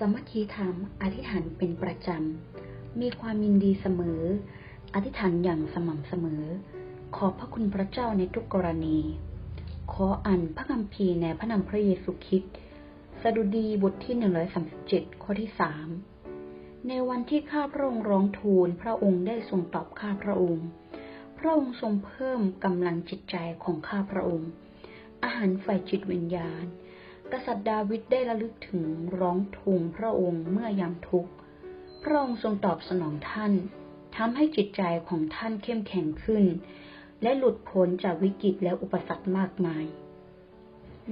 [0.00, 4.22] สมัคคีธรรมอธิษฐานเป็นประจำ มีความยินดีเสมอ
[4.94, 6.44] อธิษฐานอย่างสม่ำเสมอ
[7.16, 8.98] ขอพระคุณพระเจ้าในทุกกรณี
[9.92, 12.54] ขออ่านพระคัมภีร์ในพระนามพระเยซูคริสต์
[13.22, 14.14] สดุดีบทที่
[14.70, 15.50] 137ข้อที่
[16.18, 20.66] 3ในวันที่ข้าพระองค์ร้องทูล พระองค์ได้ทรงตอบข้าพระองค์
[21.38, 24.50] พระองค์ทรงเพิ่มกำลังจิตใจของข้าพระองค์
[25.22, 26.64] อาหารฝ่ายจิตวิญญาณ
[27.32, 28.84] กษัตริย์ดาวิดได้ระลึกถึง
[29.18, 31.30] ร้องทูลพระองค์เมื่อยามทุกข์
[32.02, 33.52] พระองค์ทรงตอบสนองท่าน
[34.16, 36.44] ทำให้จิตใจของท่านเข้มแข็งขึ้น
[37.22, 39.84] และหลุดพ้นจากวิกฤตและอุปสรรคมากมาย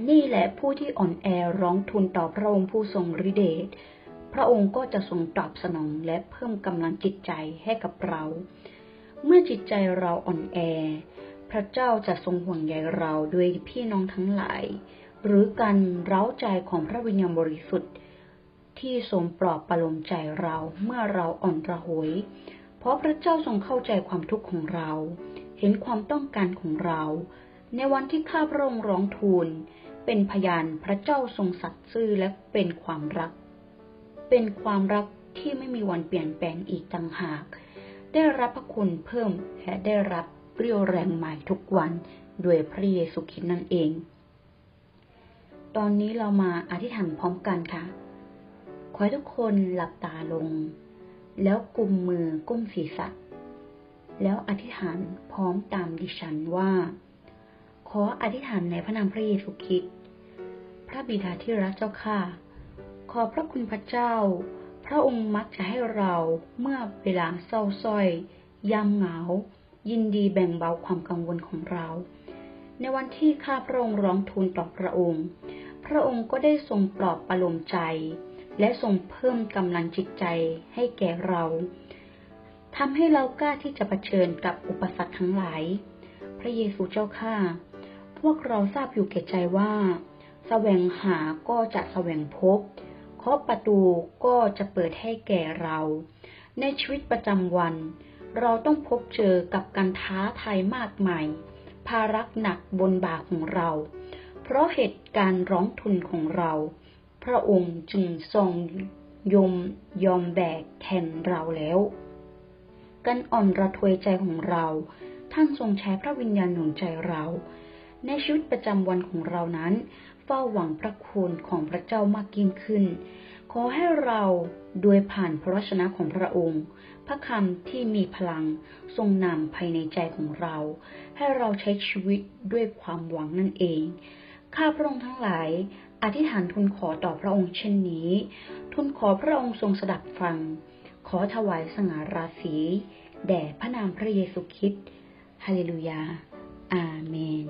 [0.09, 1.27] นี่แหละผู้ที่อ่อนแอ
[1.61, 3.67] ร้องทูลต่อพระองค์ผู้ทรงฤทธิเดช
[4.33, 7.31] พระองค์ก็จะทรงตอบสนองและเพิ่มกำลังจิตใจ
[7.63, 8.23] ให้กับเรา
[9.23, 10.59] เมื่อจิตใจเราอ่อนแอ
[11.51, 14.63] พระเจ้าจะทรงห่วงใยเราด้วยพี่น้องทั้งหลาย
[15.23, 17.93] หรือการเร้าใจของพระวิญญาณบริสุทธิ์
[18.79, 22.11] ที่ทรงปลอบประโลมใจเราเมื่อเราอ่อนระหวย
[22.77, 24.91] เพราะพระเจ้าทรงเข้าใจความทุกข์ของเรา
[25.59, 27.03] เห็นความต้องการของเรา
[27.75, 29.47] ในวันที่ข้าพระองค์ร้องทูล
[30.05, 33.31] เป็นพยานพระเจ้าทรงสัตย์ซื่อและเป็นความรัก
[34.29, 35.05] เป็นความรัก
[35.37, 37.43] ที่ไม่มีวันเปลี่ยนแปลงอีกต่างหาก
[38.13, 40.25] ได้รับพระคุณเพิ่มและได้รับ
[40.57, 41.91] เรี่ยวแรงใหม่ทุกวัน
[42.45, 43.89] ด้วยพระเยซูคริสต์นั่นเอง
[45.79, 47.83] ตอนนี้เรามาอธิษฐานพร้อมกันค่ะ
[48.93, 50.47] ขอให้ทุกคนหลับตาลง
[51.43, 53.07] แล้วกุมมือก้มศีรษะ
[54.23, 54.97] แล้วอธิษฐาน
[55.31, 56.71] พร้อมตามดิฉันว่า
[57.89, 59.93] ขออธิษฐานในพระนามพระเยซูคริสต์
[60.87, 62.19] พระบิดาที่รักเจ้าข้า
[63.11, 64.13] ขอพระคุณพระเจ้า
[64.85, 66.15] พระองค์มักจะให้เรา
[66.59, 68.07] เมื่อเวลาเศร้าส้อย
[68.71, 69.17] ยามเหงา
[69.89, 71.87] ยินดีแบ่งเบาความกังวลของเรา
[72.79, 75.23] ในวันที่ข้าพระองค์ร้องทูลต่อพระองค์
[75.87, 77.77] พระองค์ก็ได้ทรงปลอบประโลมใจ
[78.59, 80.25] และทรงเพิ่มกำลังจิตใจ
[80.75, 81.43] ให้แก่เรา
[82.77, 85.63] ทำให้เรากล้าที่จะะเผชิญกับอุปสรรคทั้งหลาย
[86.39, 87.35] พระเยซูเจ้าข้า
[88.19, 89.73] พวกเราทราบอยู่แก่ใจว่า
[90.47, 91.17] แสวงหา
[91.49, 92.59] ก็จะแสวงพบ
[93.17, 93.79] เคาะประตู
[94.25, 95.79] ก็จะเปิดให้แก่เรา
[96.59, 97.75] ในชีวิตประจำวัน
[98.39, 101.25] เราต้องพบเจอกับการท้าทายมากมาย
[101.87, 103.69] ภาระหนักบนบ่าของเรา
[104.47, 106.51] เพราะเหตุการณ์ร้องทุนของเรา
[107.23, 108.51] พระองค์จึงทรง
[109.33, 109.53] ยม
[110.05, 111.79] ยอมแบกแทนเราแล้ว
[113.05, 114.65] การอ่อนระทวยใจของเรา
[115.33, 117.23] ท่านทรงใช้พระวิญญาณหนุนใจเรา
[118.05, 119.73] ในชีวิตประจำวันของเรานั้น
[120.25, 122.83] เฝ้าหวังพระคุณของพระเจ้ามากยิ่งขึ้น
[123.51, 124.23] ขอให้เรา
[124.81, 126.61] โดยผ่านพระวจนะของพระองค์
[127.07, 128.43] พระคำที่มีพลัง
[128.95, 130.57] ทรงนำภายในใจของเรา
[131.17, 132.19] ให้เราใช้ชีวิต
[132.51, 133.83] ด้วยความหวังนั่นเอง
[134.55, 135.49] ข้าพระองค์ทั้งหลาย
[136.03, 138.09] อธิษฐานทูลขอต่อพระองค์เช่นนี้
[138.73, 140.37] ทูลขอพระองค์ทรงสดับฟัง
[141.07, 142.55] ขอถวายสง่าราศี
[143.27, 144.85] แด่พระนามพระเยซูคริสต์
[145.45, 146.01] ฮาเลลูยา
[146.73, 147.45] อาเมน